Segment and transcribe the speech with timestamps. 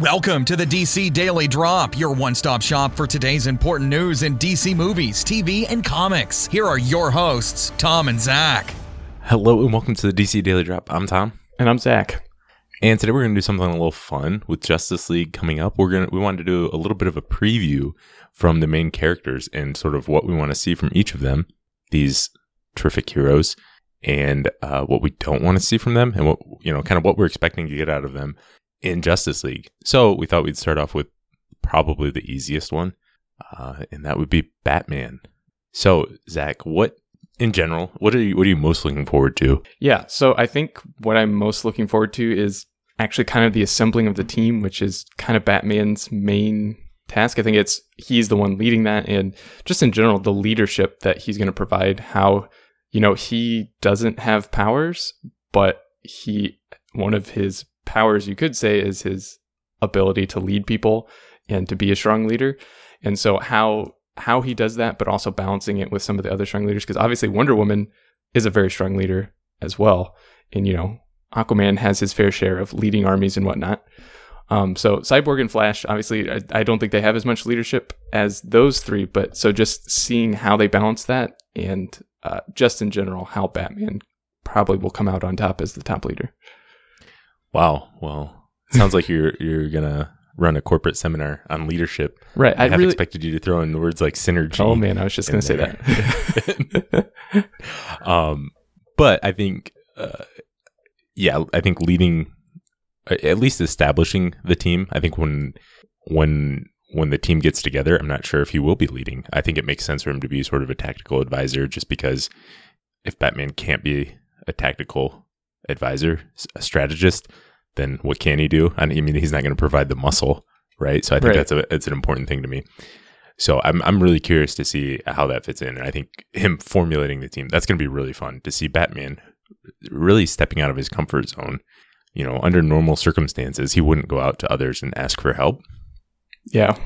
[0.00, 4.38] Welcome to the DC Daily Drop, your one stop shop for today's important news in
[4.38, 6.46] DC movies, TV, and comics.
[6.46, 8.72] Here are your hosts, Tom and Zach.
[9.20, 10.90] Hello and welcome to the DC Daily Drop.
[10.90, 11.38] I'm Tom.
[11.58, 12.26] And I'm Zach.
[12.80, 15.76] And today we're going to do something a little fun with Justice League coming up.
[15.76, 17.92] We're going to we wanted to do a little bit of a preview
[18.32, 21.20] from the main characters and sort of what we want to see from each of
[21.20, 21.46] them,
[21.90, 22.30] these
[22.74, 23.54] terrific heroes,
[24.02, 26.96] and uh, what we don't want to see from them, and what you know, kind
[26.96, 28.34] of what we're expecting to get out of them
[28.82, 29.70] in Justice League.
[29.84, 31.08] So we thought we'd start off with
[31.62, 32.94] probably the easiest one,
[33.52, 35.20] uh, and that would be Batman.
[35.72, 36.96] So Zach, what
[37.38, 39.62] in general, what are you what are you most looking forward to?
[39.78, 42.66] Yeah, so I think what I'm most looking forward to is
[42.98, 46.76] actually kind of the assembling of the team, which is kind of Batman's main
[47.08, 47.38] task.
[47.38, 51.18] I think it's he's the one leading that, and just in general, the leadership that
[51.18, 52.00] he's going to provide.
[52.00, 52.48] How
[52.90, 55.14] you know he doesn't have powers,
[55.52, 56.58] but he
[56.92, 59.38] one of his powers you could say is his
[59.82, 61.08] ability to lead people
[61.48, 62.58] and to be a strong leader.
[63.02, 66.32] And so how how he does that, but also balancing it with some of the
[66.32, 67.88] other strong leaders, because obviously Wonder Woman
[68.34, 70.14] is a very strong leader as well,
[70.52, 70.98] and you know
[71.34, 73.82] Aquaman has his fair share of leading armies and whatnot.
[74.50, 77.92] Um, so Cyborg and Flash, obviously, I, I, don't think they have as much leadership
[78.12, 82.90] as those three, but so just seeing how they balance that and uh, just in
[82.90, 84.00] general, how Batman
[84.42, 86.34] probably will come out on top as the top leader.
[87.52, 87.88] Wow.
[88.00, 92.24] Well, sounds like you're you're gonna run a corporate seminar on leadership.
[92.34, 92.58] Right.
[92.58, 94.60] I, I have really, expected you to throw in words like synergy.
[94.60, 97.10] Oh man, I was just gonna say that.
[98.02, 98.50] um,
[98.96, 100.24] but I think, uh,
[101.14, 102.32] yeah, I think leading,
[103.08, 104.88] at least establishing the team.
[104.92, 105.54] I think when
[106.06, 109.24] when when the team gets together, I'm not sure if he will be leading.
[109.32, 111.88] I think it makes sense for him to be sort of a tactical advisor, just
[111.88, 112.30] because
[113.04, 115.26] if Batman can't be a tactical
[115.70, 116.20] advisor,
[116.54, 117.28] a strategist,
[117.76, 118.72] then what can he do?
[118.76, 120.44] I mean, he's not going to provide the muscle,
[120.78, 121.04] right?
[121.04, 121.36] So I think Right.
[121.36, 122.62] that's a it's an important thing to me.
[123.38, 126.58] So I'm I'm really curious to see how that fits in, and I think him
[126.58, 129.18] formulating the team that's going to be really fun to see Batman
[129.90, 131.60] really stepping out of his comfort zone.
[132.12, 135.62] You know, under normal circumstances, he wouldn't go out to others and ask for help,
[136.52, 136.76] yeah,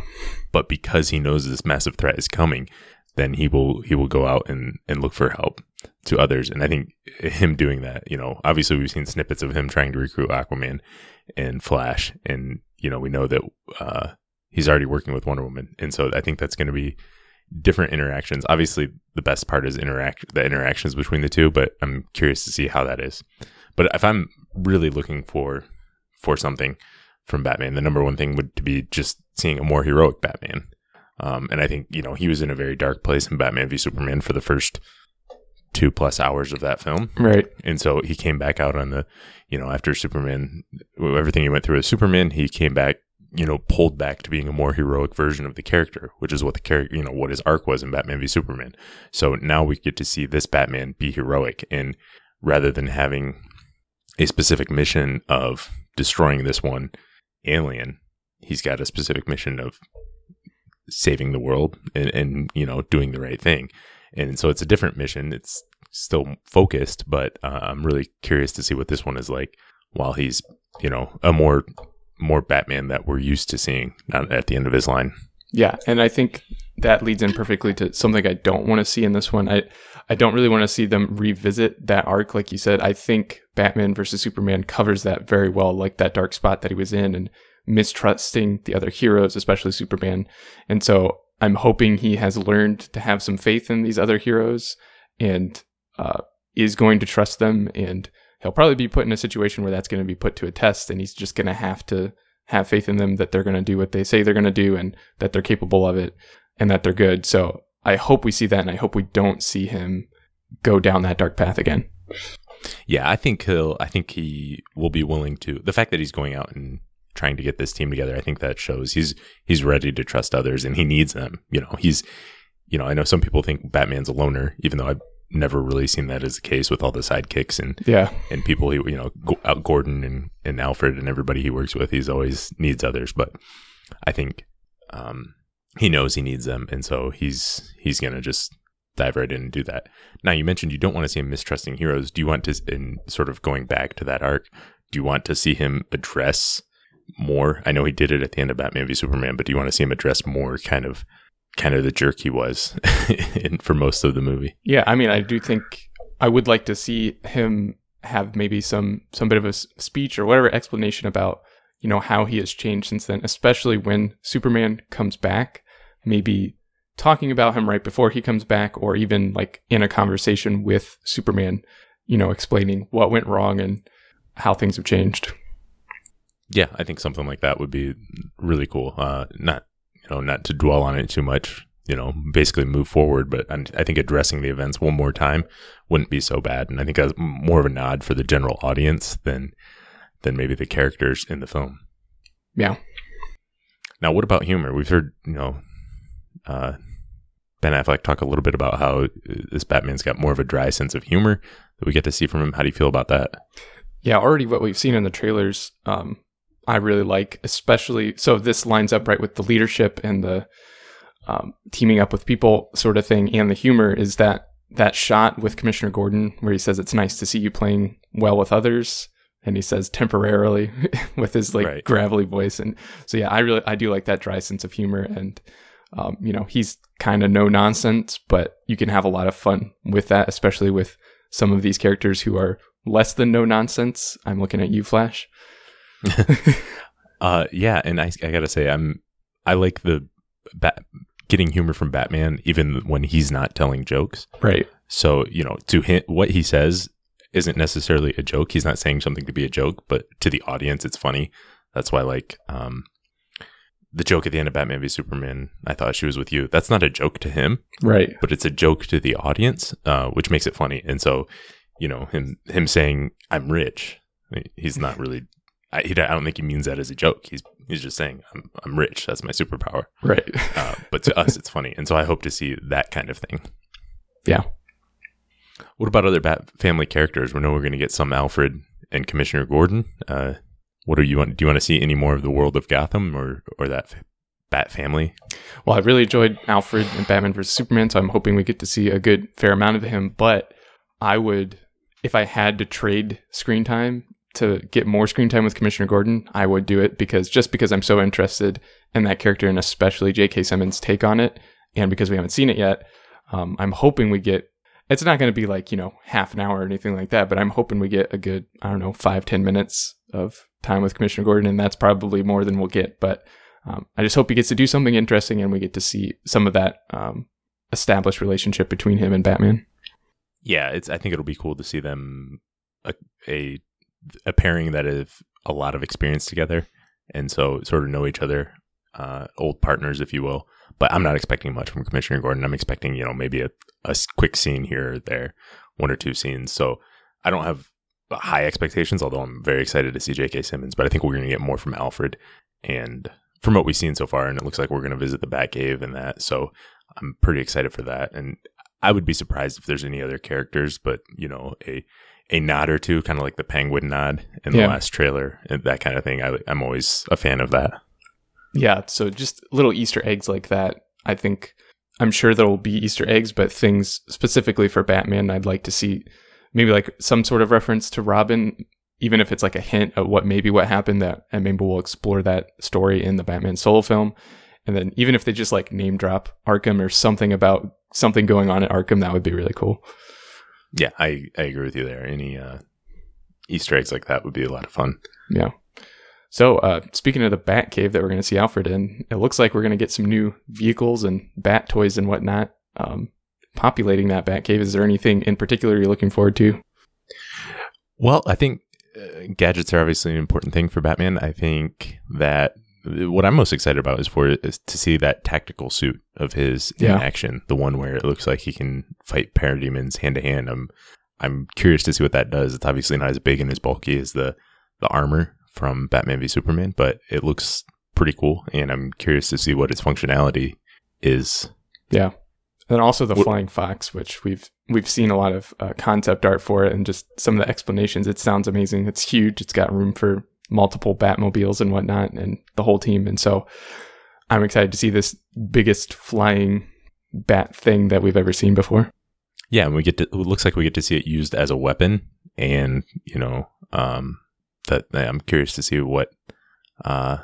[0.52, 2.68] but because he knows this massive threat is coming,
[3.16, 5.60] then he will he will go out and and look for help
[6.06, 6.50] to others.
[6.50, 9.92] And I think him doing that, you know, obviously we've seen snippets of him trying
[9.92, 10.80] to recruit Aquaman
[11.36, 13.42] and Flash, and you know we know that
[13.80, 14.10] uh,
[14.50, 16.96] he's already working with Wonder Woman, and so I think that's going to be
[17.60, 18.44] different interactions.
[18.48, 22.52] Obviously, the best part is interact the interactions between the two, but I'm curious to
[22.52, 23.22] see how that is.
[23.76, 25.64] But if I'm really looking for
[26.20, 26.76] for something
[27.24, 30.68] from Batman, the number one thing would to be just seeing a more heroic Batman.
[31.20, 33.68] Um, and I think you know he was in a very dark place in Batman
[33.68, 34.80] v Superman for the first
[35.74, 37.46] two plus hours of that film, right.
[37.62, 39.06] and so he came back out on the,
[39.48, 40.64] you know, after Superman,
[40.98, 42.96] everything he went through as Superman, he came back,
[43.34, 46.42] you know, pulled back to being a more heroic version of the character, which is
[46.42, 48.74] what the character, you know, what his arc was in Batman v Superman.
[49.12, 51.96] So now we get to see this Batman be heroic, and
[52.40, 53.42] rather than having
[54.18, 56.90] a specific mission of destroying this one
[57.44, 57.98] alien,
[58.38, 59.78] he's got a specific mission of
[60.88, 63.70] saving the world and, and you know doing the right thing
[64.16, 68.62] and so it's a different mission it's still focused but uh, i'm really curious to
[68.62, 69.56] see what this one is like
[69.92, 70.42] while he's
[70.80, 71.64] you know a more
[72.18, 75.12] more batman that we're used to seeing not at the end of his line
[75.56, 76.42] Yeah, and I think
[76.78, 79.48] that leads in perfectly to something I don't want to see in this one.
[79.48, 79.62] I
[80.08, 82.80] I don't really want to see them revisit that arc, like you said.
[82.80, 86.74] I think Batman versus Superman covers that very well, like that dark spot that he
[86.74, 87.30] was in and
[87.68, 90.26] mistrusting the other heroes, especially Superman.
[90.68, 94.76] And so I'm hoping he has learned to have some faith in these other heroes
[95.18, 95.62] and
[95.98, 96.22] uh,
[96.54, 97.70] is going to trust them.
[97.74, 98.08] And
[98.40, 100.52] he'll probably be put in a situation where that's going to be put to a
[100.52, 102.12] test, and he's just going to have to
[102.46, 104.50] have faith in them that they're going to do what they say they're going to
[104.50, 106.14] do and that they're capable of it
[106.58, 107.24] and that they're good.
[107.24, 110.08] So I hope we see that and I hope we don't see him
[110.62, 111.88] go down that dark path again.
[112.86, 116.12] yeah i think he'll i think he will be willing to the fact that he's
[116.12, 116.80] going out and
[117.14, 118.16] trying to get this team together.
[118.16, 121.40] I think that shows he's he's ready to trust others and he needs them.
[121.50, 122.02] You know he's
[122.66, 125.86] you know i know some people think batman's a loner even though i've never really
[125.86, 128.10] seen that as the case with all the sidekicks and Yeah.
[128.30, 129.10] and people he you know
[129.44, 133.12] uh, Gordon and and Alfred and everybody he works with he's always needs others.
[133.12, 133.32] But
[134.06, 134.44] I think
[134.90, 135.34] um
[135.78, 136.66] he knows he needs them.
[136.70, 138.54] And so he's he's gonna just
[138.96, 139.88] dive right in and do that.
[140.22, 142.10] Now you mentioned you don't want to see him mistrusting heroes.
[142.10, 144.46] Do you want to in sort of going back to that arc
[144.92, 146.62] do you want to see him address
[147.18, 147.62] more.
[147.64, 149.56] I know he did it at the end of Batman v Superman but do you
[149.56, 151.04] want to see him address more kind of
[151.56, 152.78] kind of the jerk he was
[153.36, 154.56] in, for most of the movie?
[154.64, 155.62] Yeah, I mean, I do think
[156.20, 160.26] I would like to see him have maybe some some bit of a speech or
[160.26, 161.40] whatever explanation about
[161.84, 165.62] you know, how he has changed since then, especially when Superman comes back,
[166.06, 166.56] maybe
[166.96, 170.96] talking about him right before he comes back, or even like in a conversation with
[171.04, 171.60] Superman,
[172.06, 173.86] you know, explaining what went wrong and
[174.38, 175.34] how things have changed.
[176.50, 177.94] Yeah, I think something like that would be
[178.38, 178.94] really cool.
[178.96, 181.66] Uh, not you know, not to dwell on it too much.
[181.86, 185.44] You know, basically move forward, but I think addressing the events one more time
[185.90, 186.70] wouldn't be so bad.
[186.70, 189.52] And I think that's more of a nod for the general audience than
[190.22, 191.80] than maybe the characters in the film.
[192.54, 192.76] Yeah.
[194.00, 194.72] Now, what about humor?
[194.72, 195.58] We've heard, you know,
[196.46, 196.72] uh,
[197.60, 200.70] Ben Affleck talk a little bit about how this Batman's got more of a dry
[200.70, 201.40] sense of humor
[201.78, 202.52] that we get to see from him.
[202.52, 203.30] How do you feel about that?
[204.02, 206.18] Yeah, already what we've seen in the trailers, um,
[206.66, 210.46] I really like, especially so this lines up right with the leadership and the
[211.26, 215.38] um, teaming up with people sort of thing, and the humor is that that shot
[215.38, 219.08] with Commissioner Gordon where he says it's nice to see you playing well with others,
[219.44, 220.70] and he says temporarily
[221.16, 221.84] with his like right.
[221.84, 222.76] gravelly voice, and
[223.06, 225.40] so yeah, I really I do like that dry sense of humor, and
[225.92, 229.34] um, you know he's kind of no nonsense, but you can have a lot of
[229.34, 230.96] fun with that, especially with
[231.30, 234.16] some of these characters who are less than no nonsense.
[234.24, 235.28] I'm looking at you, Flash.
[237.20, 239.02] uh, yeah, and I, I gotta say, I'm
[239.46, 240.06] I like the
[240.54, 240.84] bat,
[241.28, 244.26] getting humor from Batman, even when he's not telling jokes.
[244.40, 244.66] Right.
[244.88, 246.88] So you know, to him, what he says
[247.32, 248.52] isn't necessarily a joke.
[248.52, 251.30] He's not saying something to be a joke, but to the audience, it's funny.
[251.74, 252.84] That's why, like, um,
[253.92, 256.48] the joke at the end of Batman v Superman, I thought she was with you.
[256.48, 258.14] That's not a joke to him, right?
[258.20, 260.82] But it's a joke to the audience, uh, which makes it funny.
[260.84, 261.28] And so,
[261.78, 264.00] you know, him him saying I'm rich,
[264.56, 265.22] he's not really
[265.74, 267.26] I, he, I don't think he means that as a joke.
[267.26, 269.06] He's he's just saying I'm I'm rich.
[269.06, 269.84] That's my superpower.
[270.02, 270.30] Right.
[270.56, 273.18] Uh, but to us, it's funny, and so I hope to see that kind of
[273.18, 273.40] thing.
[274.26, 274.44] Yeah.
[275.76, 277.34] What about other Bat family characters?
[277.34, 278.60] We know we're going to get some Alfred
[278.92, 279.84] and Commissioner Gordon.
[280.06, 280.34] Uh,
[280.84, 281.36] what do you want?
[281.36, 283.96] Do you want to see any more of the world of Gotham or or that
[284.50, 285.14] Bat family?
[285.66, 288.66] Well, I really enjoyed Alfred and Batman vs Superman, so I'm hoping we get to
[288.66, 290.14] see a good fair amount of him.
[290.16, 290.54] But
[291.00, 291.58] I would,
[292.04, 294.04] if I had to trade screen time,
[294.34, 297.72] to get more screen time with Commissioner Gordon, I would do it because just because
[297.72, 298.60] I'm so interested
[298.94, 300.42] in that character and especially J.K.
[300.42, 301.40] Simmons' take on it,
[301.76, 302.86] and because we haven't seen it yet,
[303.32, 304.50] um, I'm hoping we get.
[304.90, 307.28] It's not going to be like you know half an hour or anything like that,
[307.28, 310.82] but I'm hoping we get a good I don't know five ten minutes of time
[310.82, 313.00] with Commissioner Gordon, and that's probably more than we'll get.
[313.00, 313.26] But
[313.66, 316.14] um, I just hope he gets to do something interesting, and we get to see
[316.26, 317.26] some of that um,
[317.72, 319.66] established relationship between him and Batman.
[320.42, 320.90] Yeah, it's.
[320.90, 322.40] I think it'll be cool to see them
[322.84, 322.94] a,
[323.26, 323.60] a
[324.26, 326.66] a pairing that have a lot of experience together,
[327.14, 328.54] and so sort of know each other,
[328.94, 330.46] uh, old partners, if you will.
[330.78, 332.44] But I'm not expecting much from Commissioner Gordon.
[332.44, 333.50] I'm expecting you know maybe a,
[333.84, 335.34] a quick scene here or there,
[335.76, 336.52] one or two scenes.
[336.52, 336.80] So
[337.24, 337.70] I don't have
[338.12, 340.42] high expectations, although I'm very excited to see J.K.
[340.42, 340.74] Simmons.
[340.74, 342.16] But I think we're going to get more from Alfred,
[342.62, 343.10] and
[343.42, 345.26] from what we've seen so far, and it looks like we're going to visit the
[345.26, 346.22] Batcave and that.
[346.22, 346.50] So
[346.96, 348.12] I'm pretty excited for that.
[348.14, 348.36] And
[348.82, 351.84] I would be surprised if there's any other characters, but you know, a
[352.30, 354.68] a nod or two, kind of like the penguin nod in the yeah.
[354.68, 356.22] last trailer, that kind of thing.
[356.22, 357.72] I, I'm always a fan of that.
[358.54, 360.86] Yeah, so just little Easter eggs like that.
[361.04, 361.54] I think
[362.00, 365.70] I'm sure there will be Easter eggs, but things specifically for Batman, I'd like to
[365.70, 366.04] see
[366.52, 368.64] maybe like some sort of reference to Robin,
[369.00, 371.02] even if it's like a hint of what maybe what happened.
[371.02, 374.14] That and maybe we'll explore that story in the Batman solo film.
[374.66, 378.50] And then even if they just like name drop Arkham or something about something going
[378.50, 379.84] on at Arkham, that would be really cool.
[380.76, 382.04] Yeah, I, I agree with you there.
[382.04, 382.58] Any uh,
[383.48, 384.98] Easter eggs like that would be a lot of fun.
[385.30, 385.50] Yeah.
[386.30, 389.16] So, uh, speaking of the Bat Cave that we're going to see Alfred in, it
[389.16, 393.10] looks like we're going to get some new vehicles and bat toys and whatnot um,
[393.54, 394.60] populating that Bat Cave.
[394.60, 396.60] Is there anything in particular you're looking forward to?
[397.98, 398.62] Well, I think
[398.96, 401.18] uh, gadgets are obviously an important thing for Batman.
[401.18, 405.70] I think that what I'm most excited about is for is to see that tactical
[405.70, 406.96] suit of his yeah.
[406.96, 410.48] in action, the one where it looks like he can fight parademons hand to hand.
[410.48, 410.68] I'm
[411.20, 412.54] I'm curious to see what that does.
[412.54, 414.36] It's obviously not as big and as bulky as the
[414.80, 417.64] the armor from Batman v Superman, but it looks
[417.94, 420.56] pretty cool, and I'm curious to see what its functionality
[421.00, 421.50] is.
[421.90, 422.10] Yeah,
[422.68, 426.26] and also the what, flying fox, which we've we've seen a lot of uh, concept
[426.26, 428.06] art for it, and just some of the explanations.
[428.06, 428.86] It sounds amazing.
[428.86, 429.40] It's huge.
[429.40, 433.06] It's got room for multiple Batmobiles and whatnot, and the whole team.
[433.06, 433.46] And so
[434.30, 435.16] I'm excited to see this
[435.50, 436.66] biggest flying
[437.12, 438.90] bat thing that we've ever seen before.
[439.50, 440.04] Yeah, and we get to.
[440.04, 443.48] It looks like we get to see it used as a weapon, and you know,
[443.72, 444.18] um,
[444.68, 446.08] that I'm curious to see what,
[446.84, 447.18] uh,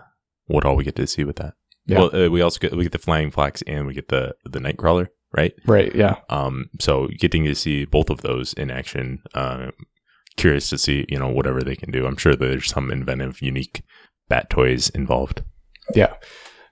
[0.46, 1.54] what all we get to see with that.
[1.86, 1.98] Yeah.
[1.98, 4.60] Well, uh, we also get we get the flying fox and we get the the
[4.60, 5.54] Knightcrawler, right?
[5.66, 5.94] Right.
[5.94, 6.16] Yeah.
[6.28, 6.70] Um.
[6.78, 9.70] So getting to see both of those in action, uh,
[10.40, 12.06] curious to see, you know, whatever they can do.
[12.06, 13.82] I'm sure there's some inventive, unique
[14.28, 15.42] bat toys involved.
[15.94, 16.14] Yeah.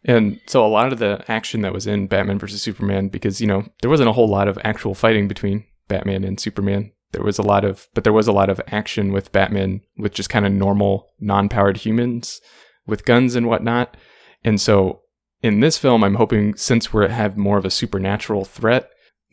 [0.04, 3.46] And so a lot of the action that was in Batman versus Superman, because, you
[3.46, 6.92] know, there wasn't a whole lot of actual fighting between Batman and Superman.
[7.12, 10.12] There was a lot of, but there was a lot of action with Batman with
[10.12, 12.40] just kind of normal, non powered humans
[12.87, 13.96] with guns and whatnot.
[14.44, 15.02] And so
[15.42, 18.90] in this film, I'm hoping since we have more of a supernatural threat,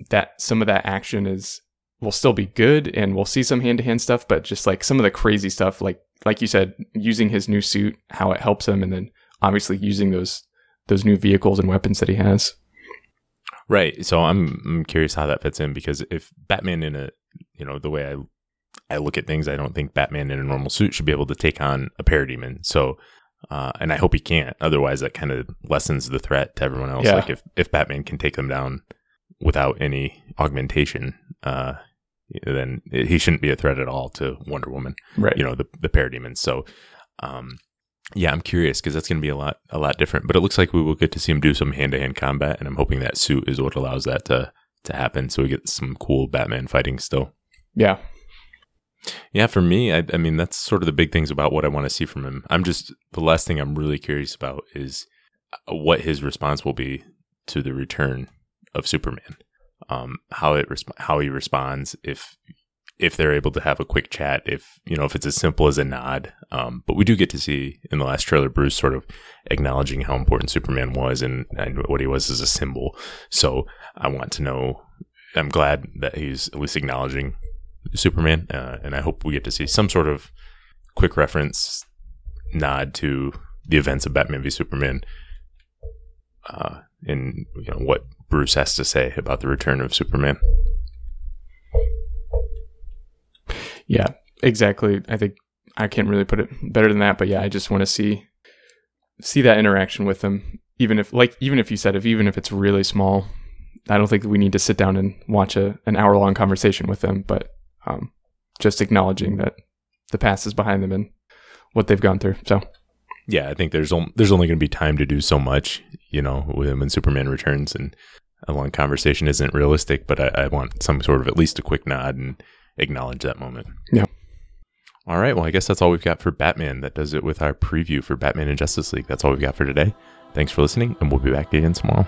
[0.10, 1.62] that some of that action is
[2.02, 4.84] will still be good and we'll see some hand to hand stuff, but just like
[4.84, 8.42] some of the crazy stuff, like like you said, using his new suit, how it
[8.42, 9.12] helps him, and then
[9.42, 10.44] obviously using those
[10.88, 12.54] those new vehicles and weapons that he has.
[13.68, 14.06] Right.
[14.06, 17.10] So I'm I'm curious how that fits in because if Batman in a
[17.54, 18.16] you know the way I
[18.94, 21.26] I look at things, I don't think Batman in a normal suit should be able
[21.28, 22.66] to take on a parademon.
[22.66, 22.98] So
[23.50, 24.56] uh, and I hope he can't.
[24.62, 27.06] Otherwise, that kind of lessens the threat to everyone else.
[27.06, 27.16] Yeah.
[27.16, 28.82] Like if if Batman can take them down
[29.42, 31.74] without any augmentation, uh,
[32.44, 34.96] then he shouldn't be a threat at all to Wonder Woman.
[35.18, 35.38] Right.
[35.38, 36.38] You know the the parademons.
[36.38, 36.66] So,
[37.20, 37.58] um,
[38.14, 40.28] yeah, I'm curious because that's going to be a lot a lot different.
[40.28, 42.16] But it looks like we will get to see him do some hand to hand
[42.16, 44.52] combat, and I'm hoping that suit is what allows that to
[44.84, 45.30] to happen.
[45.30, 47.34] So we get some cool Batman fighting still.
[47.76, 47.98] Yeah.
[49.32, 51.68] Yeah, for me, I, I mean, that's sort of the big things about what I
[51.68, 52.44] want to see from him.
[52.50, 55.06] I'm just, the last thing I'm really curious about is
[55.54, 57.04] uh, what his response will be
[57.48, 58.30] to the return
[58.74, 59.38] of Superman.
[59.90, 62.38] Um, how it, resp- how he responds, if,
[62.98, 65.68] if they're able to have a quick chat, if, you know, if it's as simple
[65.68, 66.34] as a nod.
[66.52, 69.06] Um, but we do get to see in the last trailer, Bruce sort of
[69.52, 72.98] acknowledging how important Superman was and, and what he was as a symbol.
[73.30, 74.82] So I want to know,
[75.36, 77.36] I'm glad that he's at least acknowledging
[77.94, 80.32] Superman, uh, and I hope we get to see some sort of
[80.96, 81.86] quick reference
[82.54, 83.34] nod to
[83.68, 85.02] the events of Batman v Superman,
[86.50, 90.38] uh, and you know what Bruce has to say about the return of Superman.
[93.88, 94.08] Yeah,
[94.42, 95.02] exactly.
[95.08, 95.36] I think
[95.78, 98.28] I can't really put it better than that, but yeah, I just want to see
[99.22, 100.60] see that interaction with them.
[100.80, 103.28] Even if like even if you said if even if it's really small,
[103.90, 106.88] I don't think we need to sit down and watch a an hour long conversation
[106.88, 107.56] with them, but
[107.86, 108.12] um,
[108.60, 109.56] just acknowledging that
[110.12, 111.10] the past is behind them and
[111.74, 112.36] what they've gone through.
[112.46, 112.62] So
[113.28, 115.84] Yeah, I think there's on, there's only going to be time to do so much,
[116.10, 117.96] you know, when, when Superman returns, and
[118.48, 120.08] a long conversation isn't realistic.
[120.08, 122.42] But I, I want some sort of at least a quick nod and
[122.78, 123.68] acknowledge that moment.
[123.92, 124.06] Yeah.
[125.08, 125.36] All right.
[125.36, 126.82] Well, I guess that's all we've got for Batman.
[126.82, 129.08] That does it with our preview for Batman and Justice League.
[129.08, 129.94] That's all we've got for today.
[130.34, 132.08] Thanks for listening, and we'll be back again tomorrow.